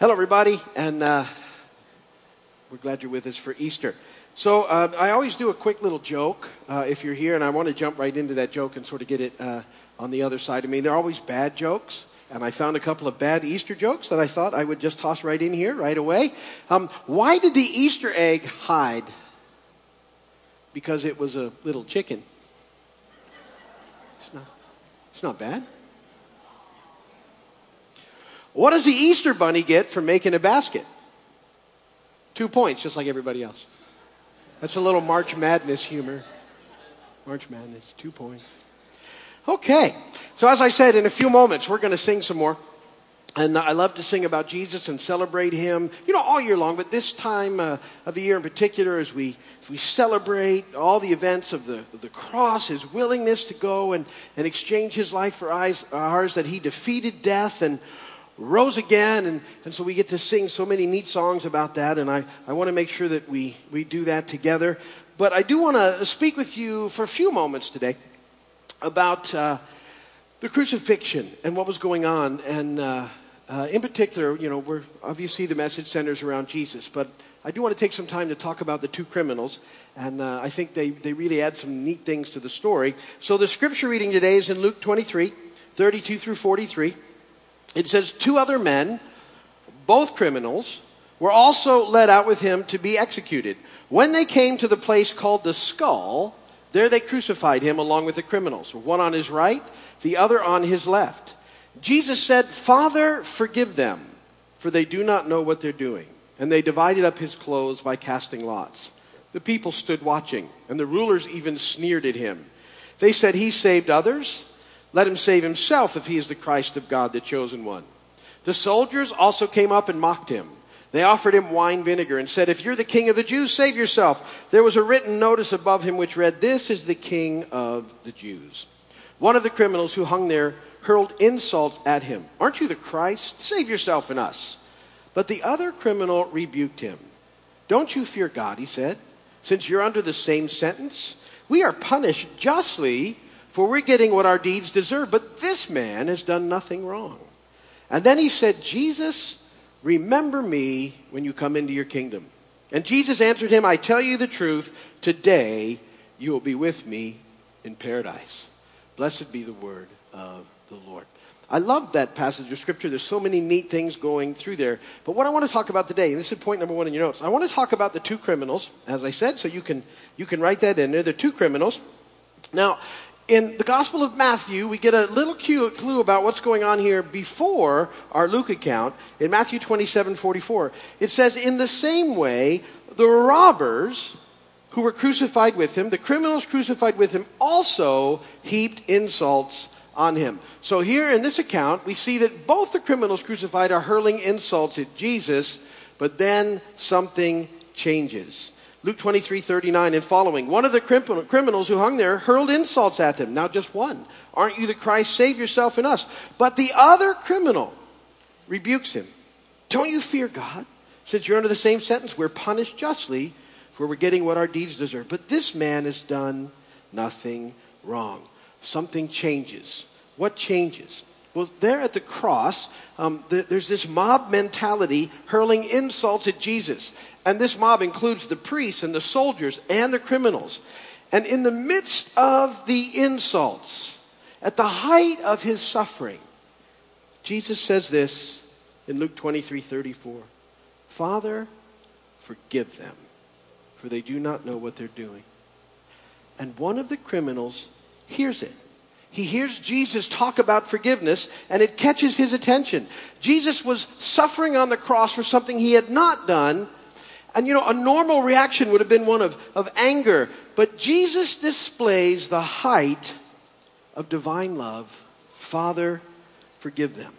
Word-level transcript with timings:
Hello, 0.00 0.12
everybody, 0.12 0.58
and 0.76 1.02
uh, 1.02 1.26
we're 2.70 2.78
glad 2.78 3.02
you're 3.02 3.12
with 3.12 3.26
us 3.26 3.36
for 3.36 3.54
Easter. 3.58 3.94
So, 4.34 4.62
uh, 4.62 4.90
I 4.98 5.10
always 5.10 5.36
do 5.36 5.50
a 5.50 5.54
quick 5.54 5.82
little 5.82 5.98
joke 5.98 6.48
uh, 6.70 6.86
if 6.88 7.04
you're 7.04 7.12
here, 7.12 7.34
and 7.34 7.44
I 7.44 7.50
want 7.50 7.68
to 7.68 7.74
jump 7.74 7.98
right 7.98 8.16
into 8.16 8.32
that 8.32 8.50
joke 8.50 8.76
and 8.76 8.86
sort 8.86 9.02
of 9.02 9.08
get 9.08 9.20
it 9.20 9.38
uh, 9.38 9.60
on 9.98 10.10
the 10.10 10.22
other 10.22 10.38
side 10.38 10.64
of 10.64 10.70
me. 10.70 10.80
They're 10.80 10.94
always 10.94 11.20
bad 11.20 11.54
jokes, 11.54 12.06
and 12.30 12.42
I 12.42 12.50
found 12.50 12.78
a 12.78 12.80
couple 12.80 13.08
of 13.08 13.18
bad 13.18 13.44
Easter 13.44 13.74
jokes 13.74 14.08
that 14.08 14.18
I 14.18 14.26
thought 14.26 14.54
I 14.54 14.64
would 14.64 14.80
just 14.80 15.00
toss 15.00 15.22
right 15.22 15.42
in 15.42 15.52
here 15.52 15.74
right 15.74 15.98
away. 15.98 16.32
Um, 16.70 16.88
why 17.04 17.36
did 17.36 17.52
the 17.52 17.60
Easter 17.60 18.10
egg 18.14 18.46
hide? 18.46 19.04
Because 20.72 21.04
it 21.04 21.18
was 21.20 21.36
a 21.36 21.52
little 21.62 21.84
chicken. 21.84 22.22
It's 24.18 24.32
not, 24.32 24.46
it's 25.12 25.22
not 25.22 25.38
bad. 25.38 25.62
What 28.52 28.70
does 28.70 28.84
the 28.84 28.92
Easter 28.92 29.32
bunny 29.34 29.62
get 29.62 29.86
for 29.86 30.00
making 30.00 30.34
a 30.34 30.38
basket? 30.38 30.84
Two 32.34 32.48
points, 32.48 32.82
just 32.82 32.96
like 32.96 33.06
everybody 33.06 33.42
else. 33.42 33.66
That's 34.60 34.76
a 34.76 34.80
little 34.80 35.00
March 35.00 35.36
Madness 35.36 35.84
humor. 35.84 36.22
March 37.26 37.48
Madness, 37.48 37.92
two 37.96 38.10
points. 38.10 38.44
Okay, 39.48 39.94
so 40.36 40.48
as 40.48 40.60
I 40.60 40.68
said, 40.68 40.94
in 40.94 41.06
a 41.06 41.10
few 41.10 41.30
moments, 41.30 41.68
we're 41.68 41.78
going 41.78 41.92
to 41.92 41.96
sing 41.96 42.22
some 42.22 42.36
more. 42.36 42.56
And 43.36 43.56
I 43.56 43.72
love 43.72 43.94
to 43.94 44.02
sing 44.02 44.24
about 44.24 44.48
Jesus 44.48 44.88
and 44.88 45.00
celebrate 45.00 45.52
Him, 45.52 45.90
you 46.06 46.12
know, 46.12 46.20
all 46.20 46.40
year 46.40 46.56
long. 46.56 46.74
But 46.74 46.90
this 46.90 47.12
time 47.12 47.60
uh, 47.60 47.76
of 48.04 48.14
the 48.14 48.20
year 48.20 48.36
in 48.36 48.42
particular, 48.42 48.98
as 48.98 49.14
we, 49.14 49.36
as 49.62 49.70
we 49.70 49.76
celebrate 49.76 50.74
all 50.74 50.98
the 50.98 51.12
events 51.12 51.52
of 51.52 51.64
the, 51.64 51.78
of 51.92 52.00
the 52.00 52.08
cross, 52.08 52.68
His 52.68 52.92
willingness 52.92 53.44
to 53.46 53.54
go 53.54 53.92
and, 53.92 54.04
and 54.36 54.46
exchange 54.46 54.94
His 54.94 55.12
life 55.12 55.36
for 55.36 55.52
ours, 55.52 56.34
that 56.34 56.46
He 56.46 56.58
defeated 56.58 57.22
death 57.22 57.62
and 57.62 57.78
rose 58.40 58.78
again. 58.78 59.26
And, 59.26 59.40
and 59.64 59.72
so 59.72 59.84
we 59.84 59.94
get 59.94 60.08
to 60.08 60.18
sing 60.18 60.48
so 60.48 60.66
many 60.66 60.86
neat 60.86 61.06
songs 61.06 61.44
about 61.44 61.76
that. 61.76 61.98
And 61.98 62.10
I, 62.10 62.24
I 62.48 62.54
want 62.54 62.68
to 62.68 62.72
make 62.72 62.88
sure 62.88 63.08
that 63.08 63.28
we, 63.28 63.56
we 63.70 63.84
do 63.84 64.04
that 64.04 64.26
together. 64.26 64.78
But 65.18 65.32
I 65.32 65.42
do 65.42 65.60
want 65.60 65.76
to 65.76 66.04
speak 66.04 66.36
with 66.36 66.56
you 66.56 66.88
for 66.88 67.02
a 67.02 67.08
few 67.08 67.30
moments 67.30 67.70
today 67.70 67.96
about 68.80 69.32
uh, 69.34 69.58
the 70.40 70.48
crucifixion 70.48 71.30
and 71.44 71.54
what 71.54 71.66
was 71.66 71.76
going 71.76 72.06
on. 72.06 72.40
And 72.48 72.80
uh, 72.80 73.06
uh, 73.48 73.68
in 73.70 73.82
particular, 73.82 74.36
you 74.36 74.48
know, 74.48 74.58
we're 74.58 74.82
obviously 75.02 75.44
the 75.44 75.54
message 75.54 75.86
centers 75.86 76.22
around 76.22 76.48
Jesus. 76.48 76.88
But 76.88 77.10
I 77.44 77.50
do 77.50 77.60
want 77.60 77.76
to 77.76 77.78
take 77.78 77.92
some 77.92 78.06
time 78.06 78.30
to 78.30 78.34
talk 78.34 78.62
about 78.62 78.80
the 78.80 78.88
two 78.88 79.04
criminals. 79.04 79.58
And 79.96 80.22
uh, 80.22 80.40
I 80.42 80.48
think 80.48 80.72
they, 80.72 80.90
they 80.90 81.12
really 81.12 81.42
add 81.42 81.56
some 81.56 81.84
neat 81.84 82.06
things 82.06 82.30
to 82.30 82.40
the 82.40 82.48
story. 82.48 82.94
So 83.18 83.36
the 83.36 83.46
scripture 83.46 83.88
reading 83.88 84.12
today 84.12 84.36
is 84.36 84.48
in 84.48 84.60
Luke 84.60 84.80
23, 84.80 85.32
32 85.74 86.16
through 86.16 86.34
43 86.36 86.94
it 87.74 87.88
says, 87.88 88.12
Two 88.12 88.38
other 88.38 88.58
men, 88.58 89.00
both 89.86 90.16
criminals, 90.16 90.82
were 91.18 91.30
also 91.30 91.86
led 91.86 92.10
out 92.10 92.26
with 92.26 92.40
him 92.40 92.64
to 92.64 92.78
be 92.78 92.98
executed. 92.98 93.56
When 93.88 94.12
they 94.12 94.24
came 94.24 94.56
to 94.58 94.68
the 94.68 94.76
place 94.76 95.12
called 95.12 95.44
the 95.44 95.54
skull, 95.54 96.34
there 96.72 96.88
they 96.88 97.00
crucified 97.00 97.62
him 97.62 97.78
along 97.78 98.04
with 98.04 98.14
the 98.14 98.22
criminals, 98.22 98.74
one 98.74 99.00
on 99.00 99.12
his 99.12 99.30
right, 99.30 99.62
the 100.02 100.16
other 100.16 100.42
on 100.42 100.62
his 100.62 100.86
left. 100.86 101.34
Jesus 101.80 102.22
said, 102.22 102.46
Father, 102.46 103.22
forgive 103.22 103.76
them, 103.76 104.00
for 104.56 104.70
they 104.70 104.84
do 104.84 105.04
not 105.04 105.28
know 105.28 105.42
what 105.42 105.60
they're 105.60 105.72
doing. 105.72 106.06
And 106.38 106.50
they 106.50 106.62
divided 106.62 107.04
up 107.04 107.18
his 107.18 107.34
clothes 107.36 107.82
by 107.82 107.96
casting 107.96 108.44
lots. 108.44 108.92
The 109.32 109.40
people 109.40 109.72
stood 109.72 110.02
watching, 110.02 110.48
and 110.68 110.80
the 110.80 110.86
rulers 110.86 111.28
even 111.28 111.58
sneered 111.58 112.06
at 112.06 112.16
him. 112.16 112.46
They 112.98 113.12
said, 113.12 113.34
He 113.34 113.50
saved 113.50 113.90
others. 113.90 114.44
Let 114.92 115.06
him 115.06 115.16
save 115.16 115.42
himself 115.42 115.96
if 115.96 116.06
he 116.06 116.16
is 116.16 116.28
the 116.28 116.34
Christ 116.34 116.76
of 116.76 116.88
God, 116.88 117.12
the 117.12 117.20
chosen 117.20 117.64
one. 117.64 117.84
The 118.44 118.54
soldiers 118.54 119.12
also 119.12 119.46
came 119.46 119.70
up 119.70 119.88
and 119.88 120.00
mocked 120.00 120.28
him. 120.28 120.48
They 120.92 121.04
offered 121.04 121.34
him 121.34 121.52
wine 121.52 121.84
vinegar 121.84 122.18
and 122.18 122.28
said, 122.28 122.48
If 122.48 122.64
you're 122.64 122.74
the 122.74 122.84
king 122.84 123.08
of 123.08 123.16
the 123.16 123.22
Jews, 123.22 123.52
save 123.52 123.76
yourself. 123.76 124.48
There 124.50 124.64
was 124.64 124.76
a 124.76 124.82
written 124.82 125.20
notice 125.20 125.52
above 125.52 125.84
him 125.84 125.96
which 125.96 126.16
read, 126.16 126.40
This 126.40 126.70
is 126.70 126.84
the 126.84 126.96
king 126.96 127.44
of 127.52 127.92
the 128.02 128.12
Jews. 128.12 128.66
One 129.20 129.36
of 129.36 129.42
the 129.42 129.50
criminals 129.50 129.94
who 129.94 130.04
hung 130.04 130.26
there 130.28 130.54
hurled 130.82 131.12
insults 131.20 131.78
at 131.86 132.02
him. 132.02 132.24
Aren't 132.40 132.60
you 132.60 132.66
the 132.66 132.74
Christ? 132.74 133.40
Save 133.40 133.68
yourself 133.68 134.10
and 134.10 134.18
us. 134.18 134.56
But 135.14 135.28
the 135.28 135.42
other 135.42 135.70
criminal 135.70 136.24
rebuked 136.26 136.80
him. 136.80 136.98
Don't 137.68 137.94
you 137.94 138.04
fear 138.04 138.28
God, 138.28 138.58
he 138.58 138.66
said, 138.66 138.98
since 139.42 139.68
you're 139.68 139.82
under 139.82 140.02
the 140.02 140.12
same 140.12 140.48
sentence? 140.48 141.22
We 141.48 141.62
are 141.62 141.72
punished 141.72 142.36
justly 142.36 143.16
for 143.50 143.68
we're 143.68 143.80
getting 143.80 144.12
what 144.12 144.26
our 144.26 144.38
deeds 144.38 144.70
deserve. 144.70 145.10
But 145.10 145.38
this 145.38 145.68
man 145.68 146.08
has 146.08 146.22
done 146.22 146.48
nothing 146.48 146.86
wrong. 146.86 147.18
And 147.90 148.04
then 148.04 148.18
he 148.18 148.28
said, 148.28 148.62
Jesus, 148.62 149.48
remember 149.82 150.42
me 150.42 150.96
when 151.10 151.24
you 151.24 151.32
come 151.32 151.56
into 151.56 151.72
your 151.72 151.84
kingdom. 151.84 152.26
And 152.72 152.84
Jesus 152.84 153.20
answered 153.20 153.50
him, 153.50 153.64
I 153.64 153.76
tell 153.76 154.00
you 154.00 154.16
the 154.16 154.28
truth, 154.28 154.90
today 155.00 155.80
you 156.18 156.30
will 156.32 156.40
be 156.40 156.54
with 156.54 156.86
me 156.86 157.16
in 157.64 157.74
paradise. 157.74 158.48
Blessed 158.96 159.32
be 159.32 159.42
the 159.42 159.52
word 159.52 159.88
of 160.12 160.46
the 160.68 160.76
Lord. 160.76 161.06
I 161.52 161.58
love 161.58 161.94
that 161.94 162.14
passage 162.14 162.52
of 162.52 162.58
scripture. 162.60 162.88
There's 162.88 163.02
so 163.02 163.18
many 163.18 163.40
neat 163.40 163.70
things 163.70 163.96
going 163.96 164.34
through 164.34 164.54
there. 164.56 164.78
But 165.04 165.16
what 165.16 165.26
I 165.26 165.30
want 165.30 165.44
to 165.44 165.52
talk 165.52 165.68
about 165.68 165.88
today, 165.88 166.12
and 166.12 166.20
this 166.20 166.30
is 166.30 166.38
point 166.38 166.60
number 166.60 166.74
one 166.74 166.86
in 166.86 166.94
your 166.94 167.04
notes, 167.04 167.22
I 167.22 167.28
want 167.28 167.48
to 167.48 167.52
talk 167.52 167.72
about 167.72 167.92
the 167.92 167.98
two 167.98 168.18
criminals, 168.18 168.70
as 168.86 169.04
I 169.04 169.10
said, 169.10 169.40
so 169.40 169.48
you 169.48 169.60
can, 169.60 169.82
you 170.16 170.26
can 170.26 170.40
write 170.40 170.60
that 170.60 170.78
in 170.78 170.92
there. 170.92 171.02
The 171.02 171.12
two 171.12 171.32
criminals. 171.32 171.80
Now, 172.52 172.78
in 173.30 173.56
the 173.56 173.64
Gospel 173.64 174.02
of 174.02 174.16
Matthew, 174.16 174.66
we 174.66 174.76
get 174.76 174.92
a 174.92 175.06
little 175.06 175.36
clue 175.36 176.00
about 176.00 176.24
what's 176.24 176.40
going 176.40 176.64
on 176.64 176.80
here 176.80 177.00
before 177.00 177.88
our 178.10 178.26
Luke 178.26 178.50
account. 178.50 178.92
In 179.20 179.30
Matthew 179.30 179.60
27 179.60 180.16
44, 180.16 180.72
it 180.98 181.10
says, 181.10 181.36
In 181.36 181.56
the 181.56 181.68
same 181.68 182.16
way, 182.16 182.62
the 182.96 183.06
robbers 183.06 184.16
who 184.70 184.82
were 184.82 184.90
crucified 184.90 185.54
with 185.54 185.78
him, 185.78 185.90
the 185.90 185.98
criminals 185.98 186.44
crucified 186.44 186.98
with 186.98 187.12
him, 187.12 187.24
also 187.40 188.20
heaped 188.42 188.82
insults 188.88 189.68
on 189.94 190.16
him. 190.16 190.40
So 190.60 190.80
here 190.80 191.12
in 191.12 191.22
this 191.22 191.38
account, 191.38 191.86
we 191.86 191.94
see 191.94 192.18
that 192.18 192.48
both 192.48 192.72
the 192.72 192.80
criminals 192.80 193.22
crucified 193.22 193.70
are 193.70 193.80
hurling 193.80 194.18
insults 194.18 194.76
at 194.76 194.96
Jesus, 194.96 195.64
but 195.98 196.18
then 196.18 196.60
something 196.76 197.48
changes. 197.74 198.50
Luke 198.82 198.96
23, 198.96 199.42
39 199.42 199.94
and 199.94 200.04
following. 200.04 200.46
One 200.46 200.64
of 200.64 200.72
the 200.72 200.80
criminals 200.80 201.68
who 201.68 201.78
hung 201.78 201.98
there 201.98 202.16
hurled 202.18 202.48
insults 202.48 202.98
at 202.98 203.18
him. 203.18 203.34
Now, 203.34 203.46
just 203.46 203.74
one. 203.74 204.06
Aren't 204.32 204.58
you 204.58 204.66
the 204.66 204.74
Christ? 204.74 205.14
Save 205.14 205.38
yourself 205.38 205.76
and 205.76 205.86
us. 205.86 206.06
But 206.38 206.56
the 206.56 206.72
other 206.74 207.12
criminal 207.12 207.74
rebukes 208.48 208.94
him. 208.94 209.06
Don't 209.68 209.90
you 209.90 210.00
fear 210.00 210.28
God? 210.28 210.64
Since 211.04 211.28
you're 211.28 211.36
under 211.36 211.48
the 211.48 211.54
same 211.54 211.80
sentence, 211.80 212.16
we're 212.16 212.28
punished 212.28 212.78
justly 212.78 213.34
for 213.72 213.86
we're 213.86 213.96
getting 213.96 214.24
what 214.24 214.36
our 214.36 214.46
deeds 214.46 214.78
deserve. 214.78 215.08
But 215.08 215.28
this 215.28 215.54
man 215.54 215.84
has 215.84 216.00
done 216.00 216.50
nothing 216.92 217.54
wrong. 217.84 218.26
Something 218.60 219.08
changes. 219.08 219.84
What 220.16 220.36
changes? 220.36 221.02
Well, 221.32 221.48
there 221.60 221.80
at 221.80 221.92
the 221.92 222.00
cross, 222.00 222.68
um, 222.98 223.24
the, 223.28 223.42
there's 223.42 223.68
this 223.68 223.88
mob 223.88 224.30
mentality 224.30 225.10
hurling 225.26 225.64
insults 225.64 226.26
at 226.26 226.40
Jesus. 226.40 226.92
And 227.24 227.38
this 227.38 227.58
mob 227.58 227.82
includes 227.82 228.26
the 228.26 228.36
priests 228.36 228.82
and 228.82 228.94
the 228.94 229.00
soldiers 229.00 229.60
and 229.68 229.92
the 229.92 229.98
criminals. 229.98 230.60
And 231.12 231.26
in 231.26 231.42
the 231.42 231.50
midst 231.50 232.16
of 232.16 232.66
the 232.66 232.90
insults, 232.94 233.98
at 234.42 234.56
the 234.56 234.68
height 234.68 235.20
of 235.24 235.42
his 235.42 235.60
suffering, 235.60 236.18
Jesus 237.22 237.60
says 237.60 237.88
this 237.88 238.54
in 238.88 238.98
Luke 238.98 239.16
23 239.16 239.60
34 239.60 240.22
Father, 240.88 241.46
forgive 242.20 242.76
them, 242.78 242.94
for 243.76 243.88
they 243.88 244.00
do 244.00 244.18
not 244.18 244.46
know 244.46 244.56
what 244.56 244.76
they're 244.76 244.88
doing. 244.88 245.22
And 246.38 246.58
one 246.58 246.78
of 246.78 246.88
the 246.88 246.96
criminals 246.96 247.68
hears 248.06 248.42
it 248.42 248.54
he 249.10 249.24
hears 249.24 249.58
Jesus 249.58 250.06
talk 250.06 250.38
about 250.38 250.68
forgiveness 250.68 251.28
and 251.50 251.62
it 251.62 251.76
catches 251.76 252.16
his 252.16 252.32
attention. 252.32 252.86
Jesus 253.20 253.64
was 253.64 253.82
suffering 253.98 254.56
on 254.56 254.68
the 254.68 254.76
cross 254.76 255.12
for 255.12 255.24
something 255.24 255.58
he 255.58 255.72
had 255.72 255.90
not 255.90 256.28
done. 256.28 256.68
And 257.34 257.46
you 257.46 257.54
know, 257.54 257.66
a 257.66 257.74
normal 257.74 258.22
reaction 258.22 258.70
would 258.70 258.80
have 258.80 258.88
been 258.88 259.06
one 259.06 259.22
of, 259.22 259.40
of 259.54 259.68
anger. 259.76 260.28
But 260.56 260.76
Jesus 260.76 261.36
displays 261.36 262.28
the 262.28 262.40
height 262.40 263.14
of 263.94 264.08
divine 264.08 264.56
love. 264.56 265.04
Father, 265.34 266.00
forgive 266.58 266.96
them. 266.96 267.12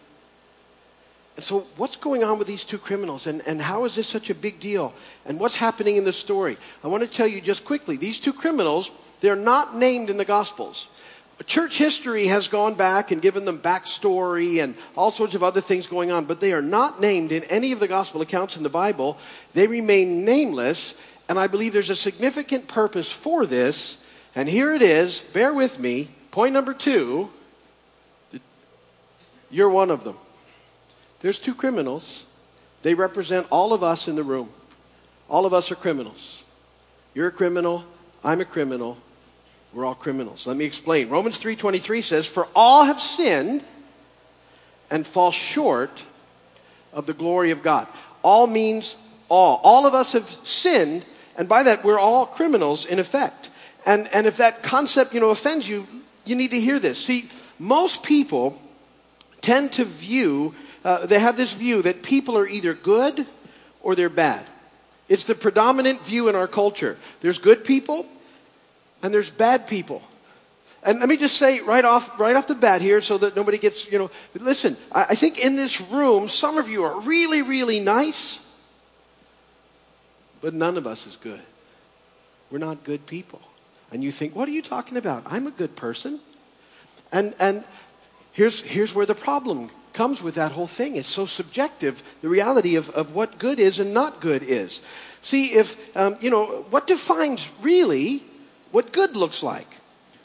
And 1.38 1.46
so, 1.46 1.62
what's 1.78 1.96
going 1.96 2.24
on 2.24 2.38
with 2.38 2.48
these 2.48 2.66
two 2.66 2.78
criminals? 2.78 3.25
And, 3.25 3.42
and 3.48 3.62
how 3.62 3.86
is 3.86 3.96
this 3.96 4.08
such 4.08 4.30
a 4.30 4.36
big 4.36 4.60
deal? 4.60 4.94
And 5.25 5.40
what's 5.40 5.56
happening 5.56 5.96
in 5.96 6.04
the 6.04 6.13
story? 6.13 6.58
I 6.84 6.88
want 6.88 7.04
to 7.04 7.10
tell 7.10 7.28
you 7.28 7.40
just 7.40 7.63
quickly 7.63 7.96
these 7.96 8.19
two 8.19 8.34
criminals, 8.34 8.92
they're 9.22 9.36
not 9.36 9.75
named 9.75 10.10
in 10.10 10.18
the 10.18 10.25
Gospels. 10.25 10.88
Church 11.43 11.77
history 11.77 12.27
has 12.27 12.47
gone 12.47 12.75
back 12.75 13.11
and 13.11 13.21
given 13.21 13.45
them 13.45 13.59
backstory 13.59 14.61
and 14.61 14.75
all 14.95 15.11
sorts 15.11 15.33
of 15.35 15.43
other 15.43 15.61
things 15.61 15.88
going 15.88 16.11
on, 16.11 16.25
but 16.25 16.39
they 16.39 16.53
are 16.53 16.61
not 16.61 16.99
named 16.99 17.31
in 17.31 17.43
any 17.45 17.71
of 17.71 17.79
the 17.79 17.88
gospel 17.88 18.21
accounts 18.21 18.57
in 18.57 18.63
the 18.63 18.69
Bible. 18.69 19.17
They 19.53 19.67
remain 19.67 20.25
nameless, 20.25 21.01
and 21.29 21.39
I 21.39 21.47
believe 21.47 21.73
there's 21.73 21.89
a 21.89 21.95
significant 21.95 22.67
purpose 22.67 23.11
for 23.11 23.45
this. 23.45 24.05
And 24.35 24.47
here 24.47 24.73
it 24.73 24.81
is. 24.81 25.19
Bear 25.19 25.53
with 25.53 25.79
me. 25.79 26.09
Point 26.31 26.53
number 26.53 26.73
two 26.73 27.29
you're 29.51 29.69
one 29.69 29.91
of 29.91 30.03
them. 30.05 30.15
There's 31.19 31.38
two 31.38 31.53
criminals, 31.53 32.23
They 32.81 32.95
represent 32.95 33.45
all 33.51 33.73
of 33.73 33.83
us 33.83 34.07
in 34.07 34.15
the 34.15 34.23
room. 34.23 34.49
All 35.29 35.45
of 35.45 35.53
us 35.53 35.71
are 35.71 35.75
criminals. 35.75 36.43
You're 37.13 37.27
a 37.27 37.31
criminal. 37.31 37.83
I'm 38.23 38.41
a 38.41 38.45
criminal. 38.45 38.97
We're 39.73 39.85
all 39.85 39.95
criminals. 39.95 40.45
Let 40.45 40.57
me 40.57 40.65
explain. 40.65 41.09
Romans 41.09 41.38
3:23 41.38 42.01
says, 42.01 42.27
"For 42.27 42.47
all 42.56 42.85
have 42.85 43.00
sinned 43.00 43.63
and 44.89 45.07
fall 45.07 45.31
short 45.31 46.03
of 46.94 47.06
the 47.06 47.13
glory 47.13 47.51
of 47.51 47.63
God." 47.63 47.88
All 48.21 48.47
means 48.47 48.95
all. 49.29 49.62
All 49.63 49.85
of 49.85 49.94
us 49.94 50.12
have 50.12 50.38
sinned, 50.44 51.06
and 51.38 51.47
by 51.47 51.63
that 51.63 51.83
we're 51.83 52.00
all 52.00 52.25
criminals 52.25 52.85
in 52.85 53.00
effect. 53.00 53.50
And 53.85 54.09
and 54.13 54.27
if 54.27 54.38
that 54.38 54.62
concept, 54.62 55.13
you 55.13 55.19
know, 55.19 55.29
offends 55.29 55.69
you, 55.69 55.88
you 56.25 56.35
need 56.35 56.51
to 56.51 56.59
hear 56.59 56.79
this. 56.79 57.00
See, 57.00 57.29
most 57.57 58.03
people 58.03 58.62
tend 59.41 59.71
to 59.74 59.85
view 59.85 60.53
uh, 60.83 61.06
they 61.06 61.19
have 61.19 61.38
this 61.38 61.53
view 61.53 61.81
that 61.83 62.01
people 62.01 62.38
are 62.38 62.47
either 62.47 62.74
good 62.74 63.25
or 63.81 63.95
they're 63.95 64.09
bad. 64.09 64.45
It's 65.07 65.25
the 65.25 65.35
predominant 65.35 66.03
view 66.03 66.27
in 66.27 66.35
our 66.35 66.47
culture. 66.47 66.97
There's 67.21 67.38
good 67.38 67.63
people 67.63 68.07
and 69.01 69.13
there's 69.13 69.30
bad 69.30 69.68
people. 69.68 70.01
And 70.83 71.00
let 71.00 71.09
me 71.09 71.18
just 71.18 71.38
say 71.38 71.59
right 71.62 71.86
off, 71.86 72.19
right 72.19 72.36
off 72.36 72.48
the 72.48 72.56
bat 72.56 72.81
here 72.81 73.01
so 73.01 73.18
that 73.19 73.36
nobody 73.36 73.59
gets, 73.59 73.92
you 73.92 74.00
know, 74.00 74.09
listen, 74.33 74.75
I, 74.92 75.07
I 75.09 75.15
think 75.15 75.44
in 75.44 75.56
this 75.56 75.80
room, 75.80 76.27
some 76.27 76.57
of 76.57 76.69
you 76.69 76.83
are 76.83 77.00
really, 77.01 77.44
really 77.44 77.80
nice, 77.80 78.39
but 80.42 80.53
none 80.53 80.77
of 80.77 80.88
us 80.88 81.06
is 81.06 81.15
good. 81.18 81.42
We're 82.50 82.57
not 82.57 82.83
good 82.83 83.06
people. 83.06 83.42
And 83.92 84.03
you 84.03 84.12
think, 84.12 84.36
what 84.36 84.48
are 84.48 84.51
you 84.51 84.62
talking 84.62 84.98
about? 84.98 85.24
I'm 85.27 85.45
a 85.45 85.51
good 85.51 85.75
person. 85.75 86.19
And, 87.12 87.36
and 87.39 87.63
here's, 88.31 88.62
here's 88.62 88.95
where 88.95 89.06
the 89.06 89.15
problem 89.15 89.69
comes 89.94 90.24
with 90.24 90.36
that 90.36 90.53
whole 90.53 90.68
thing. 90.68 90.95
It's 90.95 91.07
so 91.07 91.25
subjective, 91.25 92.01
the 92.21 92.30
reality 92.30 92.75
of, 92.75 92.89
of 92.92 93.13
what 93.13 93.38
good 93.38 93.59
is 93.59 93.80
and 93.80 93.94
not 93.94 94.19
good 94.19 94.42
is. 94.42 94.81
See, 95.21 95.48
if, 95.48 95.95
um, 95.95 96.15
you 96.21 96.30
know, 96.30 96.65
what 96.69 96.88
defines 96.88 97.51
really 97.62 98.24
what 98.71 98.94
good 98.94 99.15
looks 99.15 99.44
like? 99.44 99.68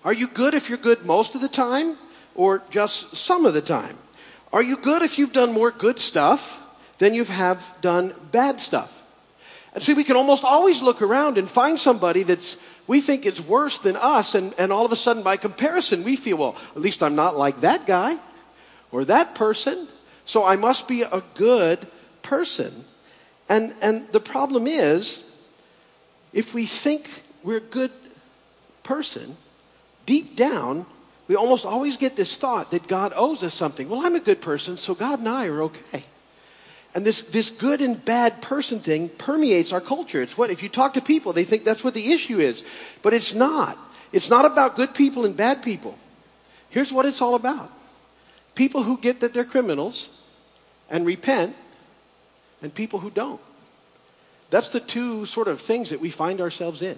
Are 0.04 0.12
you 0.12 0.28
good 0.28 0.54
if 0.54 0.68
you're 0.68 0.78
good 0.78 1.04
most 1.04 1.34
of 1.34 1.40
the 1.40 1.48
time 1.48 1.96
or 2.34 2.62
just 2.70 3.16
some 3.16 3.44
of 3.44 3.54
the 3.54 3.62
time? 3.62 3.96
Are 4.52 4.62
you 4.62 4.76
good 4.76 5.02
if 5.02 5.18
you've 5.18 5.32
done 5.32 5.52
more 5.52 5.70
good 5.70 5.98
stuff 5.98 6.62
than 6.98 7.14
you 7.14 7.24
have 7.24 7.74
done 7.80 8.14
bad 8.30 8.60
stuff? 8.60 9.04
And 9.74 9.82
see, 9.82 9.94
we 9.94 10.04
can 10.04 10.16
almost 10.16 10.44
always 10.44 10.80
look 10.80 11.02
around 11.02 11.38
and 11.38 11.50
find 11.50 11.78
somebody 11.78 12.22
that's 12.22 12.56
we 12.86 13.00
think 13.00 13.26
is 13.26 13.42
worse 13.42 13.78
than 13.78 13.96
us, 13.96 14.34
and, 14.34 14.54
and 14.58 14.72
all 14.72 14.86
of 14.86 14.92
a 14.92 14.96
sudden, 14.96 15.22
by 15.22 15.36
comparison, 15.36 16.04
we 16.04 16.14
feel, 16.16 16.36
well, 16.36 16.56
at 16.74 16.80
least 16.80 17.02
I'm 17.02 17.16
not 17.16 17.36
like 17.36 17.60
that 17.62 17.86
guy 17.86 18.16
or 18.92 19.04
that 19.06 19.34
person, 19.34 19.88
so 20.24 20.44
I 20.44 20.56
must 20.56 20.86
be 20.86 21.02
a 21.02 21.22
good 21.34 21.84
person. 22.22 22.84
And, 23.48 23.74
and 23.82 24.06
the 24.08 24.20
problem 24.20 24.66
is, 24.66 25.22
if 26.32 26.54
we 26.54 26.66
think 26.66 27.10
we're 27.42 27.60
good 27.60 27.90
person, 28.86 29.36
deep 30.06 30.36
down, 30.36 30.86
we 31.28 31.34
almost 31.34 31.66
always 31.66 31.96
get 31.96 32.16
this 32.16 32.36
thought 32.36 32.70
that 32.70 32.86
God 32.86 33.12
owes 33.14 33.42
us 33.42 33.52
something. 33.52 33.88
Well, 33.88 34.06
I'm 34.06 34.14
a 34.14 34.20
good 34.20 34.40
person, 34.40 34.76
so 34.76 34.94
God 34.94 35.18
and 35.18 35.28
I 35.28 35.46
are 35.46 35.62
okay. 35.62 36.04
And 36.94 37.04
this, 37.04 37.20
this 37.20 37.50
good 37.50 37.82
and 37.82 38.02
bad 38.02 38.40
person 38.40 38.78
thing 38.78 39.10
permeates 39.10 39.72
our 39.72 39.82
culture. 39.82 40.22
It's 40.22 40.38
what, 40.38 40.50
if 40.50 40.62
you 40.62 40.70
talk 40.70 40.94
to 40.94 41.02
people, 41.02 41.34
they 41.34 41.44
think 41.44 41.64
that's 41.64 41.84
what 41.84 41.92
the 41.92 42.12
issue 42.12 42.38
is. 42.38 42.64
But 43.02 43.12
it's 43.12 43.34
not. 43.34 43.76
It's 44.12 44.30
not 44.30 44.46
about 44.46 44.76
good 44.76 44.94
people 44.94 45.26
and 45.26 45.36
bad 45.36 45.62
people. 45.62 45.98
Here's 46.70 46.92
what 46.92 47.04
it's 47.04 47.20
all 47.20 47.34
about 47.34 47.70
people 48.54 48.84
who 48.84 48.96
get 48.96 49.20
that 49.20 49.34
they're 49.34 49.44
criminals 49.44 50.08
and 50.88 51.04
repent, 51.04 51.54
and 52.62 52.72
people 52.72 53.00
who 53.00 53.10
don't. 53.10 53.40
That's 54.48 54.70
the 54.70 54.80
two 54.80 55.26
sort 55.26 55.48
of 55.48 55.60
things 55.60 55.90
that 55.90 56.00
we 56.00 56.10
find 56.10 56.40
ourselves 56.40 56.80
in. 56.80 56.96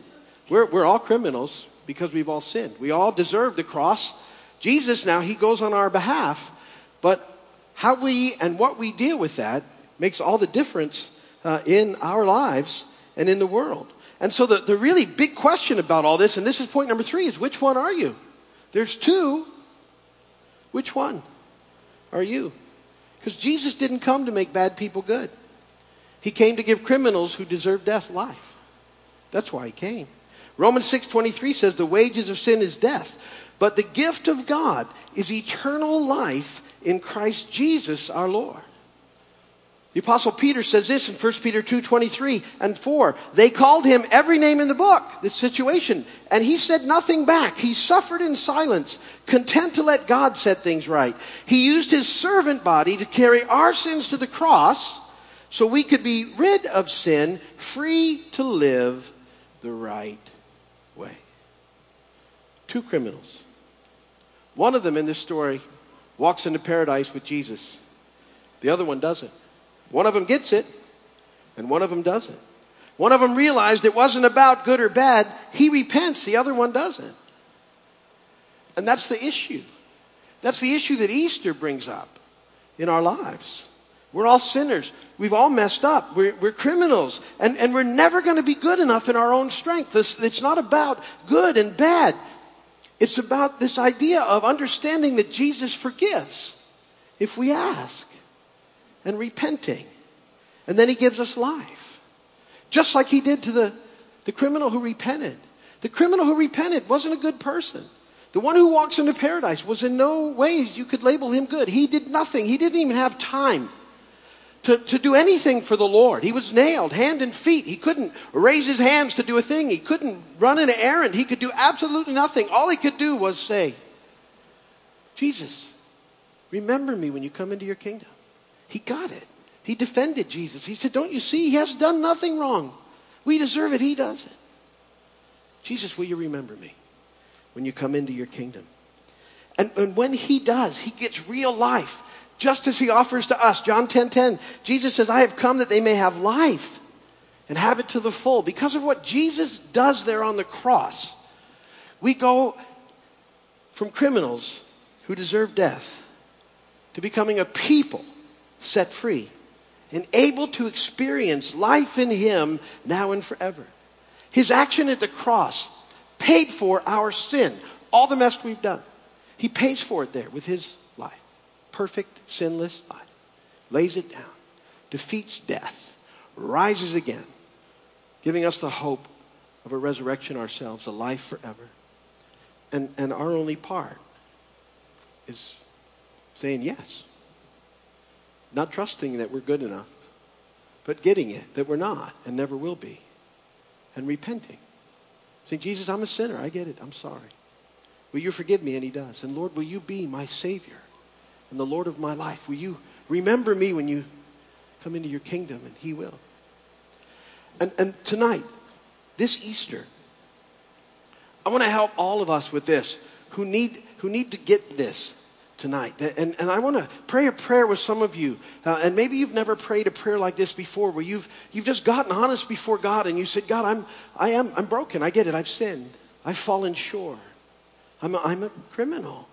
We're, 0.48 0.66
we're 0.66 0.84
all 0.84 0.98
criminals 0.98 1.66
because 1.88 2.12
we've 2.12 2.28
all 2.28 2.40
sinned. 2.40 2.76
We 2.78 2.92
all 2.92 3.10
deserve 3.10 3.56
the 3.56 3.64
cross. 3.64 4.14
Jesus 4.60 5.04
now, 5.06 5.20
he 5.20 5.34
goes 5.34 5.62
on 5.62 5.72
our 5.72 5.90
behalf, 5.90 6.52
but 7.00 7.36
how 7.74 7.94
we 7.94 8.34
and 8.34 8.58
what 8.58 8.78
we 8.78 8.92
deal 8.92 9.18
with 9.18 9.36
that 9.36 9.64
makes 9.98 10.20
all 10.20 10.38
the 10.38 10.46
difference 10.46 11.10
uh, 11.42 11.62
in 11.66 11.96
our 11.96 12.24
lives 12.24 12.84
and 13.16 13.28
in 13.28 13.40
the 13.40 13.46
world. 13.46 13.90
And 14.20 14.32
so, 14.32 14.46
the, 14.46 14.58
the 14.58 14.76
really 14.76 15.06
big 15.06 15.34
question 15.34 15.78
about 15.78 16.04
all 16.04 16.18
this, 16.18 16.36
and 16.36 16.46
this 16.46 16.60
is 16.60 16.66
point 16.66 16.88
number 16.88 17.02
three, 17.02 17.24
is 17.24 17.40
which 17.40 17.62
one 17.62 17.76
are 17.76 17.92
you? 17.92 18.14
There's 18.72 18.96
two. 18.96 19.46
Which 20.72 20.94
one? 20.94 21.22
are 22.12 22.22
you? 22.22 22.52
Because 23.18 23.36
Jesus 23.36 23.74
didn't 23.74 24.00
come 24.00 24.26
to 24.26 24.32
make 24.32 24.52
bad 24.52 24.76
people 24.76 25.02
good. 25.02 25.30
He 26.20 26.30
came 26.30 26.56
to 26.56 26.62
give 26.62 26.84
criminals 26.84 27.34
who 27.34 27.44
deserve 27.44 27.84
death 27.84 28.10
life. 28.10 28.56
That's 29.30 29.52
why 29.52 29.66
he 29.66 29.72
came. 29.72 30.08
Romans 30.58 30.84
6:23 30.86 31.54
says 31.54 31.76
the 31.76 31.86
wages 31.86 32.28
of 32.28 32.38
sin 32.38 32.60
is 32.60 32.76
death, 32.76 33.16
but 33.58 33.76
the 33.76 33.82
gift 33.82 34.28
of 34.28 34.46
God 34.46 34.86
is 35.14 35.32
eternal 35.32 36.04
life 36.04 36.60
in 36.82 37.00
Christ 37.00 37.50
Jesus 37.50 38.10
our 38.10 38.28
Lord. 38.28 38.60
The 39.94 40.00
apostle 40.00 40.32
Peter 40.32 40.62
says 40.62 40.86
this 40.86 41.08
in 41.08 41.14
1 41.14 41.42
Peter 41.42 41.62
2:23 41.62 42.42
and 42.60 42.78
4. 42.78 43.16
They 43.34 43.50
called 43.50 43.84
him 43.84 44.04
every 44.10 44.38
name 44.38 44.60
in 44.60 44.68
the 44.68 44.74
book, 44.74 45.02
this 45.22 45.34
situation, 45.34 46.04
and 46.30 46.44
he 46.44 46.56
said 46.56 46.84
nothing 46.84 47.24
back. 47.24 47.56
He 47.56 47.72
suffered 47.72 48.20
in 48.20 48.36
silence, 48.36 48.98
content 49.26 49.74
to 49.74 49.82
let 49.82 50.06
God 50.06 50.36
set 50.36 50.62
things 50.62 50.88
right. 50.88 51.16
He 51.46 51.66
used 51.66 51.90
his 51.90 52.08
servant 52.08 52.62
body 52.62 52.96
to 52.96 53.04
carry 53.04 53.44
our 53.44 53.72
sins 53.72 54.08
to 54.10 54.16
the 54.16 54.26
cross 54.26 55.00
so 55.50 55.66
we 55.66 55.82
could 55.82 56.02
be 56.02 56.26
rid 56.36 56.66
of 56.66 56.90
sin, 56.90 57.40
free 57.56 58.22
to 58.32 58.42
live 58.42 59.12
the 59.62 59.72
right. 59.72 60.18
Two 62.68 62.82
criminals. 62.82 63.42
One 64.54 64.74
of 64.74 64.82
them 64.82 64.96
in 64.96 65.06
this 65.06 65.18
story 65.18 65.60
walks 66.16 66.46
into 66.46 66.58
paradise 66.58 67.12
with 67.12 67.24
Jesus. 67.24 67.76
The 68.60 68.70
other 68.70 68.84
one 68.84 69.00
doesn't. 69.00 69.32
One 69.90 70.06
of 70.06 70.14
them 70.14 70.24
gets 70.24 70.52
it, 70.52 70.66
and 71.56 71.70
one 71.70 71.82
of 71.82 71.90
them 71.90 72.02
doesn't. 72.02 72.38
One 72.96 73.12
of 73.12 73.20
them 73.20 73.34
realized 73.36 73.84
it 73.84 73.94
wasn't 73.94 74.26
about 74.26 74.64
good 74.64 74.80
or 74.80 74.88
bad. 74.88 75.26
He 75.52 75.68
repents, 75.68 76.24
the 76.24 76.36
other 76.36 76.52
one 76.52 76.72
doesn't. 76.72 77.14
And 78.76 78.86
that's 78.86 79.08
the 79.08 79.24
issue. 79.24 79.62
That's 80.40 80.60
the 80.60 80.74
issue 80.74 80.96
that 80.96 81.10
Easter 81.10 81.54
brings 81.54 81.88
up 81.88 82.18
in 82.78 82.88
our 82.88 83.02
lives. 83.02 83.64
We're 84.12 84.26
all 84.26 84.38
sinners. 84.38 84.92
We've 85.18 85.32
all 85.32 85.50
messed 85.50 85.84
up. 85.84 86.16
We're, 86.16 86.34
we're 86.36 86.52
criminals. 86.52 87.20
And, 87.38 87.56
and 87.58 87.74
we're 87.74 87.82
never 87.82 88.22
going 88.22 88.36
to 88.36 88.42
be 88.42 88.54
good 88.54 88.80
enough 88.80 89.08
in 89.08 89.16
our 89.16 89.32
own 89.32 89.50
strength. 89.50 89.94
It's 89.94 90.42
not 90.42 90.58
about 90.58 91.02
good 91.26 91.56
and 91.56 91.76
bad. 91.76 92.14
It's 93.00 93.18
about 93.18 93.60
this 93.60 93.78
idea 93.78 94.22
of 94.22 94.44
understanding 94.44 95.16
that 95.16 95.30
Jesus 95.30 95.74
forgives 95.74 96.56
if 97.18 97.38
we 97.38 97.52
ask 97.52 98.06
and 99.04 99.18
repenting. 99.18 99.86
And 100.66 100.78
then 100.78 100.88
he 100.88 100.94
gives 100.94 101.20
us 101.20 101.36
life. 101.36 102.00
Just 102.70 102.94
like 102.94 103.06
he 103.06 103.20
did 103.20 103.42
to 103.44 103.52
the, 103.52 103.72
the 104.24 104.32
criminal 104.32 104.70
who 104.70 104.80
repented. 104.80 105.36
The 105.80 105.88
criminal 105.88 106.26
who 106.26 106.36
repented 106.36 106.88
wasn't 106.88 107.14
a 107.14 107.20
good 107.20 107.38
person. 107.38 107.84
The 108.32 108.40
one 108.40 108.56
who 108.56 108.72
walks 108.72 108.98
into 108.98 109.14
paradise 109.14 109.64
was 109.64 109.82
in 109.82 109.96
no 109.96 110.28
ways 110.28 110.76
you 110.76 110.84
could 110.84 111.02
label 111.02 111.32
him 111.32 111.46
good. 111.46 111.68
He 111.68 111.86
did 111.86 112.08
nothing. 112.08 112.44
He 112.46 112.58
didn't 112.58 112.78
even 112.78 112.96
have 112.96 113.18
time 113.18 113.70
to, 114.64 114.78
to 114.78 114.98
do 114.98 115.14
anything 115.14 115.62
for 115.62 115.76
the 115.76 115.86
Lord. 115.86 116.22
He 116.22 116.32
was 116.32 116.52
nailed 116.52 116.92
hand 116.92 117.22
and 117.22 117.34
feet. 117.34 117.64
He 117.64 117.76
couldn't 117.76 118.12
raise 118.32 118.66
his 118.66 118.78
hands 118.78 119.14
to 119.14 119.22
do 119.22 119.38
a 119.38 119.42
thing. 119.42 119.70
He 119.70 119.78
couldn't 119.78 120.22
run 120.38 120.58
an 120.58 120.70
errand. 120.70 121.14
He 121.14 121.24
could 121.24 121.38
do 121.38 121.50
absolutely 121.54 122.14
nothing. 122.14 122.48
All 122.50 122.68
he 122.68 122.76
could 122.76 122.98
do 122.98 123.16
was 123.16 123.38
say, 123.38 123.74
Jesus, 125.14 125.72
remember 126.50 126.94
me 126.96 127.10
when 127.10 127.22
you 127.22 127.30
come 127.30 127.52
into 127.52 127.64
your 127.64 127.74
kingdom. 127.74 128.08
He 128.68 128.78
got 128.78 129.10
it. 129.10 129.26
He 129.62 129.74
defended 129.74 130.28
Jesus. 130.28 130.64
He 130.64 130.74
said, 130.74 130.92
Don't 130.92 131.12
you 131.12 131.20
see? 131.20 131.50
He 131.50 131.56
has 131.56 131.74
done 131.74 132.00
nothing 132.00 132.38
wrong. 132.38 132.72
We 133.24 133.38
deserve 133.38 133.72
it. 133.72 133.80
He 133.80 133.94
does 133.94 134.26
it. 134.26 134.32
Jesus, 135.62 135.98
will 135.98 136.06
you 136.06 136.16
remember 136.16 136.56
me 136.56 136.74
when 137.52 137.64
you 137.64 137.72
come 137.72 137.94
into 137.94 138.12
your 138.12 138.26
kingdom? 138.26 138.64
And, 139.58 139.70
and 139.76 139.96
when 139.96 140.12
he 140.12 140.38
does, 140.38 140.78
he 140.78 140.92
gets 140.92 141.28
real 141.28 141.52
life, 141.52 142.26
just 142.38 142.66
as 142.66 142.78
he 142.78 142.88
offers 142.88 143.26
to 143.26 143.44
us. 143.44 143.60
John 143.60 143.88
10 143.88 144.10
10, 144.10 144.38
Jesus 144.62 144.94
says, 144.94 145.10
I 145.10 145.20
have 145.20 145.36
come 145.36 145.58
that 145.58 145.68
they 145.68 145.80
may 145.80 145.94
have 145.94 146.18
life 146.18 146.78
and 147.48 147.58
have 147.58 147.80
it 147.80 147.88
to 147.90 148.00
the 148.00 148.12
full. 148.12 148.42
Because 148.42 148.76
of 148.76 148.82
what 148.82 149.02
Jesus 149.02 149.58
does 149.58 150.04
there 150.04 150.22
on 150.22 150.36
the 150.36 150.44
cross, 150.44 151.14
we 152.00 152.14
go 152.14 152.56
from 153.72 153.90
criminals 153.90 154.60
who 155.04 155.14
deserve 155.14 155.54
death 155.54 156.04
to 156.94 157.00
becoming 157.00 157.38
a 157.38 157.44
people 157.44 158.04
set 158.60 158.88
free 158.90 159.28
and 159.92 160.06
able 160.12 160.48
to 160.48 160.66
experience 160.66 161.54
life 161.54 161.98
in 161.98 162.10
Him 162.10 162.60
now 162.84 163.12
and 163.12 163.24
forever. 163.24 163.64
His 164.30 164.50
action 164.50 164.88
at 164.88 165.00
the 165.00 165.08
cross 165.08 165.70
paid 166.18 166.48
for 166.48 166.82
our 166.86 167.10
sin, 167.10 167.52
all 167.92 168.06
the 168.06 168.16
mess 168.16 168.44
we've 168.44 168.60
done. 168.60 168.82
He 169.38 169.48
pays 169.48 169.80
for 169.80 170.02
it 170.02 170.12
there 170.12 170.28
with 170.30 170.44
His. 170.44 170.76
Perfect, 171.72 172.18
sinless 172.30 172.82
life. 172.90 173.02
Lays 173.70 173.96
it 173.96 174.10
down. 174.10 174.24
defeats 174.90 175.38
death, 175.40 175.96
rises 176.34 176.94
again, 176.94 177.24
giving 178.22 178.44
us 178.44 178.58
the 178.58 178.70
hope 178.70 179.06
of 179.64 179.72
a 179.72 179.76
resurrection 179.76 180.36
ourselves, 180.36 180.86
a 180.86 180.90
life 180.90 181.20
forever. 181.20 181.68
And, 182.72 182.92
and 182.96 183.12
our 183.12 183.32
only 183.32 183.56
part 183.56 183.98
is 185.26 185.60
saying 186.34 186.62
yes. 186.62 187.04
Not 188.52 188.72
trusting 188.72 189.18
that 189.18 189.30
we're 189.30 189.40
good 189.40 189.62
enough, 189.62 189.90
but 190.84 191.02
getting 191.02 191.30
it 191.30 191.54
that 191.54 191.68
we're 191.68 191.76
not 191.76 192.14
and 192.24 192.36
never 192.36 192.56
will 192.56 192.76
be. 192.76 193.00
And 193.94 194.06
repenting. 194.06 194.58
Saying, 195.44 195.60
Jesus, 195.60 195.88
I'm 195.88 196.02
a 196.02 196.06
sinner. 196.06 196.38
I 196.38 196.48
get 196.48 196.68
it. 196.68 196.78
I'm 196.80 196.92
sorry. 196.92 197.20
Will 198.12 198.20
you 198.20 198.30
forgive 198.30 198.62
me? 198.62 198.74
And 198.74 198.84
he 198.84 198.90
does. 198.90 199.24
And 199.24 199.36
Lord, 199.36 199.56
will 199.56 199.64
you 199.64 199.80
be 199.80 200.06
my 200.06 200.24
Savior 200.24 200.76
and 201.50 201.58
the 201.58 201.66
Lord 201.66 201.86
of 201.86 201.98
my 201.98 202.14
life? 202.14 202.48
Will 202.48 202.56
you 202.56 202.78
remember 203.08 203.54
me 203.54 203.72
when 203.72 203.88
you 203.88 204.04
come 204.82 204.94
into 204.94 205.08
your 205.08 205.20
kingdom? 205.20 205.60
And 205.64 205.74
he 205.78 205.92
will. 205.92 206.14
And, 207.60 207.72
and 207.78 208.04
tonight, 208.04 208.44
this 209.16 209.44
Easter, 209.44 209.84
I 211.44 211.50
want 211.50 211.64
to 211.64 211.70
help 211.70 211.90
all 211.96 212.22
of 212.22 212.30
us 212.30 212.52
with 212.52 212.66
this 212.66 212.98
who 213.30 213.44
need, 213.44 213.82
who 213.98 214.08
need 214.08 214.30
to 214.32 214.36
get 214.36 214.76
this 214.76 215.24
tonight. 215.58 216.00
And, 216.00 216.36
and 216.38 216.50
I 216.50 216.60
want 216.60 216.76
to 216.76 216.88
pray 217.06 217.26
a 217.26 217.32
prayer 217.32 217.66
with 217.66 217.78
some 217.78 218.00
of 218.00 218.16
you. 218.16 218.38
Uh, 218.64 218.80
and 218.82 218.94
maybe 218.94 219.16
you've 219.16 219.34
never 219.34 219.56
prayed 219.56 219.86
a 219.86 219.90
prayer 219.90 220.18
like 220.18 220.36
this 220.36 220.52
before 220.52 220.90
where 220.90 221.04
you've, 221.04 221.28
you've 221.52 221.64
just 221.64 221.84
gotten 221.84 222.12
honest 222.12 222.48
before 222.48 222.78
God 222.78 223.06
and 223.06 223.18
you 223.18 223.24
said, 223.24 223.48
God, 223.48 223.64
I'm, 223.64 223.84
I 224.16 224.30
am, 224.30 224.52
I'm 224.56 224.66
broken. 224.66 225.02
I 225.02 225.10
get 225.10 225.26
it. 225.26 225.34
I've 225.34 225.48
sinned. 225.48 225.90
I've 226.24 226.38
fallen 226.38 226.74
short. 226.74 227.18
I'm 228.00 228.14
a, 228.14 228.18
I'm 228.18 228.44
a 228.44 228.50
criminal. 228.70 229.28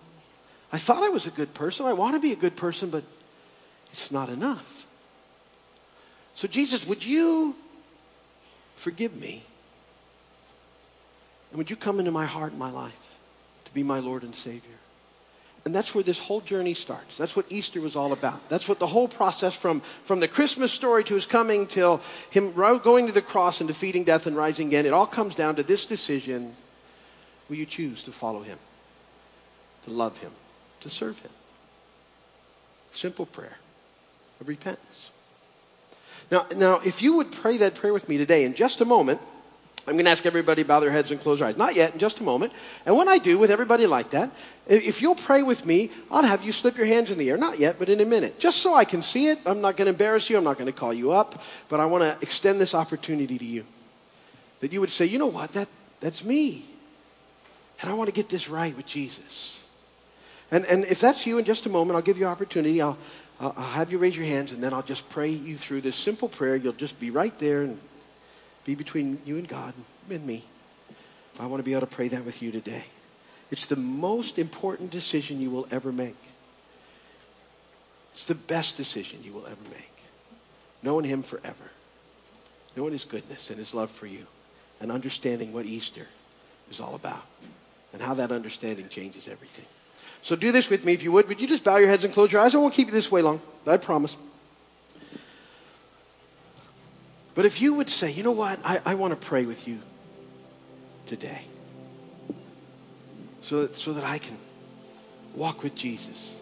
I 0.76 0.78
thought 0.78 1.04
I 1.04 1.08
was 1.08 1.26
a 1.26 1.32
good 1.32 1.54
person. 1.54 1.86
I 1.86 1.94
want 1.94 2.16
to 2.16 2.20
be 2.20 2.34
a 2.34 2.36
good 2.36 2.58
person, 2.58 2.90
but 2.90 3.06
it's 3.94 4.12
not 4.12 4.28
enough. 4.28 4.86
So, 6.34 6.50
Jesus, 6.50 6.86
would 6.86 7.06
you 7.06 7.56
forgive 8.76 9.16
me? 9.16 9.42
And 11.50 11.58
would 11.58 11.70
you 11.70 11.78
come 11.78 12.00
into 12.00 12.12
my 12.12 12.26
heart 12.26 12.52
and 12.52 12.60
my 12.60 12.72
life 12.72 13.08
to 13.64 13.74
be 13.74 13.84
my 13.84 14.00
Lord 14.00 14.24
and 14.24 14.36
Savior? 14.36 14.76
And 15.64 15.74
that's 15.74 15.96
where 15.96 16.04
this 16.04 16.20
whole 16.20 16.42
journey 16.42 16.74
starts. 16.74 17.18
That's 17.18 17.38
what 17.38 17.46
Easter 17.50 17.80
was 17.80 17.96
all 17.96 18.12
about. 18.12 18.50
That's 18.50 18.68
what 18.68 18.80
the 18.80 18.88
whole 18.88 19.08
process 19.08 19.56
from, 19.56 19.80
from 19.80 20.20
the 20.20 20.28
Christmas 20.28 20.74
story 20.74 21.06
to 21.06 21.14
his 21.14 21.26
coming 21.26 21.68
till 21.68 22.02
him 22.32 22.52
going 22.52 23.08
to 23.08 23.14
the 23.14 23.22
cross 23.22 23.62
and 23.62 23.70
defeating 23.70 24.04
death 24.04 24.28
and 24.28 24.36
rising 24.36 24.68
again, 24.68 24.86
it 24.86 24.92
all 24.92 25.08
comes 25.08 25.36
down 25.36 25.56
to 25.56 25.64
this 25.64 25.86
decision 25.86 26.52
will 27.48 27.56
you 27.56 27.66
choose 27.66 28.04
to 28.04 28.12
follow 28.12 28.42
him, 28.42 28.58
to 29.86 29.92
love 29.92 30.18
him, 30.18 30.32
to 30.86 30.90
serve 30.90 31.20
him? 31.20 31.32
Simple 32.92 33.26
prayer 33.26 33.58
of 34.40 34.48
repentance. 34.48 35.12
Now, 36.32 36.46
now, 36.56 36.80
if 36.84 37.02
you 37.02 37.18
would 37.18 37.32
pray 37.32 37.58
that 37.58 37.76
prayer 37.76 37.94
with 37.94 38.08
me 38.08 38.18
today, 38.18 38.46
in 38.46 38.56
just 38.56 38.82
a 38.82 38.86
moment, 38.86 39.20
I'm 39.88 39.94
going 39.94 40.06
to 40.06 40.12
ask 40.12 40.26
everybody 40.26 40.64
to 40.64 40.68
bow 40.68 40.80
their 40.80 40.92
heads 40.92 41.12
and 41.12 41.20
close 41.20 41.40
their 41.40 41.48
eyes. 41.48 41.58
Not 41.58 41.76
yet, 41.76 41.94
in 41.94 42.00
just 42.00 42.20
a 42.20 42.24
moment. 42.24 42.54
And 42.86 42.98
when 42.98 43.08
I 43.08 43.20
do, 43.20 43.38
with 43.38 43.52
everybody 43.52 43.86
like 43.86 44.10
that, 44.12 44.32
if 44.66 45.02
you'll 45.02 45.14
pray 45.14 45.44
with 45.44 45.66
me, 45.66 45.92
I'll 46.10 46.24
have 46.24 46.44
you 46.44 46.52
slip 46.52 46.78
your 46.78 46.88
hands 46.88 47.12
in 47.12 47.20
the 47.20 47.30
air. 47.30 47.38
Not 47.38 47.60
yet, 47.60 47.78
but 47.78 47.90
in 47.90 48.00
a 48.00 48.06
minute. 48.06 48.40
Just 48.40 48.64
so 48.64 48.74
I 48.74 48.86
can 48.86 49.04
see 49.04 49.28
it. 49.28 49.40
I'm 49.46 49.62
not 49.62 49.78
going 49.78 49.86
to 49.86 49.92
embarrass 49.92 50.28
you. 50.30 50.38
I'm 50.38 50.44
not 50.44 50.58
going 50.58 50.72
to 50.72 50.78
call 50.78 50.94
you 50.94 51.12
up. 51.12 51.44
But 51.70 51.80
I 51.80 51.86
want 51.86 52.04
to 52.04 52.18
extend 52.22 52.60
this 52.60 52.74
opportunity 52.74 53.38
to 53.38 53.46
you. 53.46 53.64
That 54.62 54.74
you 54.74 54.80
would 54.80 54.90
say, 54.90 55.06
you 55.06 55.20
know 55.20 55.28
what? 55.28 55.52
That, 55.52 55.68
that's 56.00 56.24
me. 56.24 56.66
And 57.82 57.92
I 57.92 57.94
want 57.94 58.10
to 58.10 58.16
get 58.16 58.30
this 58.30 58.50
right 58.50 58.76
with 58.76 58.88
Jesus. 58.88 59.65
And, 60.52 60.66
and 60.66 60.86
if 60.86 61.02
that's 61.02 61.26
you, 61.26 61.38
in 61.38 61.46
just 61.46 61.66
a 61.66 61.70
moment, 61.70 61.96
I'll 61.96 62.04
give 62.04 62.18
you 62.18 62.26
opportunity. 62.26 62.82
I'll, 62.82 62.98
I'll 63.40 63.52
have 63.52 63.92
you 63.92 63.98
raise 63.98 64.16
your 64.16 64.26
hands, 64.26 64.52
and 64.52 64.64
then 64.64 64.74
I'll 64.74 64.84
just 64.84 65.10
pray 65.10 65.30
you 65.30 65.58
through 65.58 65.82
this 65.82 65.96
simple 65.96 66.30
prayer. 66.30 66.56
You'll 66.56 66.74
just 66.74 67.00
be 67.00 67.10
right 67.10 67.38
there 67.40 67.64
and 67.64 67.80
be 68.64 68.76
between 68.76 69.20
you 69.26 69.38
and 69.38 69.48
God 69.48 69.74
and 70.10 70.26
me. 70.26 70.44
I 71.40 71.48
want 71.48 71.60
to 71.60 71.66
be 71.66 71.74
able 71.74 71.82
to 71.82 71.94
pray 71.94 72.08
that 72.10 72.26
with 72.26 72.42
you 72.42 72.52
today. 72.52 72.86
It's 73.52 73.66
the 73.66 73.76
most 73.76 74.40
important 74.40 74.92
decision 74.92 75.42
you 75.42 75.52
will 75.52 75.68
ever 75.70 75.92
make. 75.92 76.16
It's 78.14 78.26
the 78.26 78.36
best 78.36 78.78
decision 78.78 79.20
you 79.24 79.34
will 79.34 79.46
ever 79.46 79.64
make. 79.72 79.92
Knowing 80.82 81.06
Him 81.06 81.24
forever, 81.24 81.72
knowing 82.76 82.94
His 82.94 83.04
goodness 83.04 83.50
and 83.50 83.60
His 83.60 83.76
love 83.76 83.90
for 83.92 84.08
you, 84.08 84.26
and 84.80 84.92
understanding 84.92 85.52
what 85.52 85.66
Easter 85.66 86.08
is 86.70 86.80
all 86.80 86.96
about, 86.96 87.26
and 87.92 88.02
how 88.02 88.14
that 88.14 88.32
understanding 88.32 88.88
changes 88.88 89.28
everything. 89.28 89.66
So 90.26 90.36
do 90.36 90.52
this 90.52 90.72
with 90.72 90.84
me 90.84 90.94
if 90.94 91.04
you 91.04 91.12
would. 91.12 91.28
Would 91.28 91.40
you 91.40 91.48
just 91.48 91.64
bow 91.64 91.78
your 91.78 91.88
heads 91.88 92.04
and 92.04 92.12
close 92.12 92.32
your 92.32 92.42
eyes? 92.42 92.56
I 92.56 92.58
won't 92.58 92.74
keep 92.74 92.88
you 92.88 92.94
this 92.94 93.12
way 93.12 93.22
long. 93.22 93.40
I 93.68 93.78
promise. 93.78 94.18
But 97.36 97.46
if 97.46 97.62
you 97.62 97.76
would 97.76 97.92
say, 97.92 98.10
you 98.10 98.24
know 98.24 98.32
what, 98.32 98.58
I, 98.66 98.82
I 98.88 98.96
want 98.96 99.12
to 99.12 99.24
pray 99.24 99.46
with 99.46 99.68
you 99.68 99.78
today 101.06 101.44
so 103.42 103.68
that, 103.68 103.76
so 103.76 103.94
that 103.94 104.04
I 104.04 104.18
can 104.18 104.36
walk 105.36 105.62
with 105.62 105.76
Jesus 105.76 106.34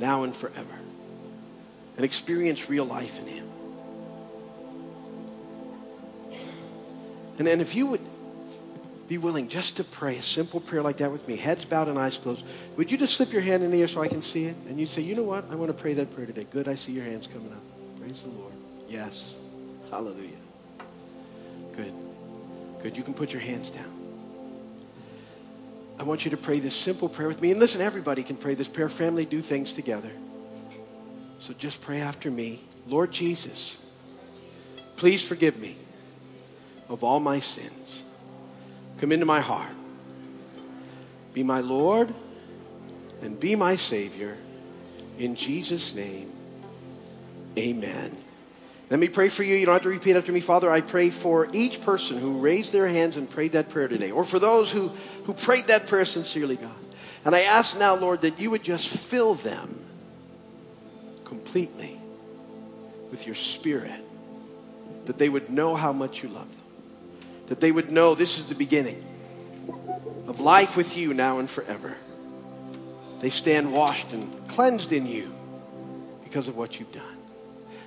now 0.00 0.22
and 0.22 0.34
forever 0.34 0.78
and 1.96 2.04
experience 2.04 2.70
real 2.70 2.86
life 2.86 3.20
in 3.20 3.26
Him. 3.26 3.48
And 7.36 7.46
then 7.46 7.60
if 7.60 7.74
you 7.74 7.88
would 7.88 8.00
be 9.08 9.18
willing 9.18 9.48
just 9.48 9.78
to 9.78 9.84
pray 9.84 10.18
a 10.18 10.22
simple 10.22 10.60
prayer 10.60 10.82
like 10.82 10.98
that 10.98 11.10
with 11.10 11.26
me, 11.26 11.36
heads 11.36 11.64
bowed 11.64 11.88
and 11.88 11.98
eyes 11.98 12.18
closed, 12.18 12.44
would 12.76 12.92
you 12.92 12.98
just 12.98 13.16
slip 13.16 13.32
your 13.32 13.40
hand 13.40 13.62
in 13.62 13.70
the 13.70 13.80
air 13.80 13.88
so 13.88 14.02
I 14.02 14.08
can 14.08 14.20
see 14.20 14.44
it? 14.44 14.56
And 14.68 14.78
you'd 14.78 14.90
say, 14.90 15.00
you 15.00 15.14
know 15.14 15.22
what? 15.22 15.50
I 15.50 15.54
want 15.54 15.74
to 15.74 15.82
pray 15.82 15.94
that 15.94 16.14
prayer 16.14 16.26
today. 16.26 16.46
Good, 16.50 16.68
I 16.68 16.74
see 16.74 16.92
your 16.92 17.04
hands 17.04 17.26
coming 17.26 17.50
up. 17.50 17.98
Praise 17.98 18.22
the 18.22 18.36
Lord. 18.36 18.52
Yes. 18.86 19.34
Hallelujah. 19.90 20.36
Good. 21.74 21.92
Good. 22.82 22.96
You 22.96 23.02
can 23.02 23.14
put 23.14 23.32
your 23.32 23.40
hands 23.40 23.70
down. 23.70 23.90
I 25.98 26.02
want 26.02 26.24
you 26.24 26.30
to 26.30 26.36
pray 26.36 26.60
this 26.60 26.76
simple 26.76 27.08
prayer 27.08 27.28
with 27.28 27.40
me. 27.40 27.50
And 27.50 27.58
listen, 27.58 27.80
everybody 27.80 28.22
can 28.22 28.36
pray 28.36 28.54
this 28.54 28.68
prayer. 28.68 28.88
Family 28.88 29.24
do 29.24 29.40
things 29.40 29.72
together. 29.72 30.10
So 31.38 31.54
just 31.54 31.80
pray 31.80 32.00
after 32.00 32.30
me. 32.30 32.60
Lord 32.86 33.10
Jesus, 33.10 33.76
please 34.96 35.24
forgive 35.24 35.58
me 35.58 35.76
of 36.88 37.02
all 37.02 37.20
my 37.20 37.38
sins. 37.38 38.02
Come 38.98 39.12
into 39.12 39.26
my 39.26 39.40
heart. 39.40 39.72
Be 41.32 41.42
my 41.42 41.60
Lord 41.60 42.12
and 43.22 43.38
be 43.38 43.54
my 43.54 43.76
Savior. 43.76 44.36
In 45.18 45.34
Jesus' 45.34 45.94
name, 45.94 46.30
amen. 47.56 48.16
Let 48.90 48.98
me 48.98 49.08
pray 49.08 49.28
for 49.28 49.42
you. 49.42 49.54
You 49.54 49.66
don't 49.66 49.74
have 49.74 49.82
to 49.82 49.88
repeat 49.90 50.16
after 50.16 50.32
me. 50.32 50.40
Father, 50.40 50.70
I 50.70 50.80
pray 50.80 51.10
for 51.10 51.48
each 51.52 51.82
person 51.82 52.18
who 52.18 52.38
raised 52.38 52.72
their 52.72 52.88
hands 52.88 53.16
and 53.16 53.28
prayed 53.28 53.52
that 53.52 53.68
prayer 53.68 53.88
today, 53.88 54.10
or 54.10 54.24
for 54.24 54.38
those 54.38 54.70
who, 54.70 54.88
who 55.24 55.34
prayed 55.34 55.66
that 55.66 55.86
prayer 55.86 56.04
sincerely, 56.04 56.56
God. 56.56 56.70
And 57.24 57.34
I 57.34 57.42
ask 57.42 57.78
now, 57.78 57.96
Lord, 57.96 58.22
that 58.22 58.40
you 58.40 58.50
would 58.50 58.62
just 58.62 58.88
fill 58.88 59.34
them 59.34 59.78
completely 61.24 62.00
with 63.10 63.26
your 63.26 63.34
spirit, 63.34 64.00
that 65.04 65.18
they 65.18 65.28
would 65.28 65.50
know 65.50 65.74
how 65.74 65.92
much 65.92 66.22
you 66.22 66.30
love 66.30 66.48
them, 66.48 66.57
that 67.48 67.60
they 67.60 67.72
would 67.72 67.90
know 67.90 68.14
this 68.14 68.38
is 68.38 68.46
the 68.46 68.54
beginning 68.54 69.02
of 70.26 70.40
life 70.40 70.76
with 70.76 70.96
you 70.96 71.14
now 71.14 71.38
and 71.38 71.48
forever. 71.48 71.96
They 73.20 73.30
stand 73.30 73.72
washed 73.72 74.12
and 74.12 74.48
cleansed 74.48 74.92
in 74.92 75.06
you 75.06 75.32
because 76.24 76.48
of 76.48 76.56
what 76.56 76.78
you've 76.78 76.92
done. 76.92 77.04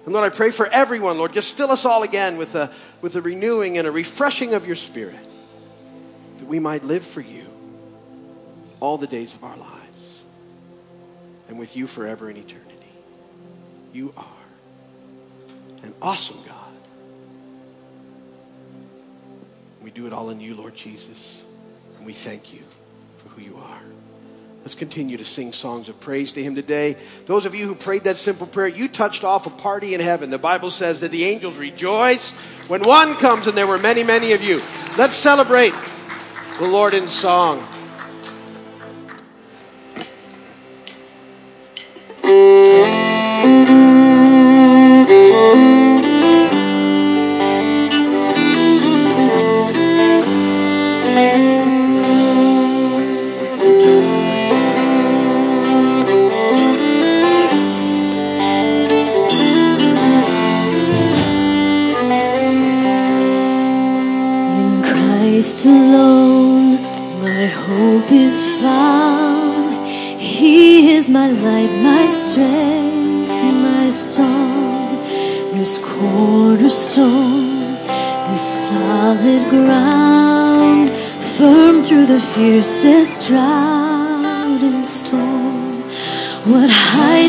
And 0.06 0.14
Lord, 0.14 0.32
I 0.32 0.36
pray 0.36 0.50
for 0.50 0.66
everyone, 0.68 1.18
Lord, 1.18 1.32
just 1.32 1.56
fill 1.56 1.70
us 1.72 1.86
all 1.86 2.02
again 2.02 2.38
with 2.38 2.56
a, 2.56 2.72
with 3.02 3.16
a 3.16 3.22
renewing 3.22 3.78
and 3.78 3.88
a 3.88 3.92
refreshing 3.92 4.54
of 4.54 4.66
your 4.66 4.76
spirit 4.76 5.16
that 6.40 6.48
we 6.48 6.58
might 6.58 6.84
live 6.84 7.04
for 7.04 7.22
you 7.22 7.46
all 8.80 8.98
the 8.98 9.08
days 9.08 9.36
of 9.36 9.44
our 9.44 9.56
lives 9.56 10.24
and 11.48 11.60
with 11.60 11.76
you 11.78 11.86
forever 11.86 12.30
in 12.32 12.38
eternity. 12.38 12.68
You 13.94 14.12
are 14.18 14.26
an 15.84 15.94
awesome 16.02 16.40
God. 16.48 16.61
We 19.82 19.92
do 19.92 20.08
it 20.08 20.14
all 20.14 20.30
in 20.30 20.40
you, 20.40 20.56
Lord 20.56 20.76
Jesus. 20.76 21.44
And 21.98 22.06
we 22.06 22.14
thank 22.14 22.54
you 22.54 22.62
for 23.18 23.30
who 23.30 23.42
you 23.42 23.58
are. 23.58 23.80
Let's 24.62 24.76
continue 24.76 25.18
to 25.18 25.26
sing 25.26 25.54
songs 25.54 25.90
of 25.90 26.00
praise 26.00 26.34
to 26.34 26.44
him 26.44 26.54
today. 26.54 26.96
Those 27.26 27.48
of 27.48 27.56
you 27.56 27.66
who 27.66 27.74
prayed 27.74 28.04
that 28.04 28.18
simple 28.18 28.46
prayer, 28.46 28.68
you 28.68 28.88
touched 28.88 29.24
off 29.24 29.48
a 29.48 29.50
party 29.50 29.96
in 29.96 30.02
heaven. 30.02 30.30
The 30.30 30.38
Bible 30.38 30.70
says 30.70 31.00
that 31.00 31.10
the 31.10 31.26
angels 31.26 31.58
rejoice 31.58 32.34
when 32.68 32.84
one 32.84 33.16
comes, 33.16 33.48
and 33.48 33.58
there 33.58 33.66
were 33.66 33.80
many, 33.80 34.04
many 34.04 34.34
of 34.34 34.44
you. 34.44 34.60
Let's 35.00 35.16
celebrate 35.16 35.74
the 36.60 36.68
Lord 36.68 36.94
in 36.94 37.08
song. 37.08 37.68
Is 68.42 68.62
found. 68.62 69.88
He 70.20 70.94
is 70.96 71.10
my 71.10 71.28
light, 71.28 71.72
my 71.84 72.08
strength, 72.08 73.28
my 73.70 73.90
song, 73.90 74.98
this 75.54 75.80
cornerstone, 75.80 77.76
this 78.30 78.46
solid 78.70 79.50
ground, 79.50 80.90
firm 81.38 81.84
through 81.84 82.08
the 82.08 82.22
fiercest 82.34 83.28
drought 83.28 84.62
and 84.70 84.86
storm. 84.86 85.82
What 86.52 86.70
heights 86.70 87.22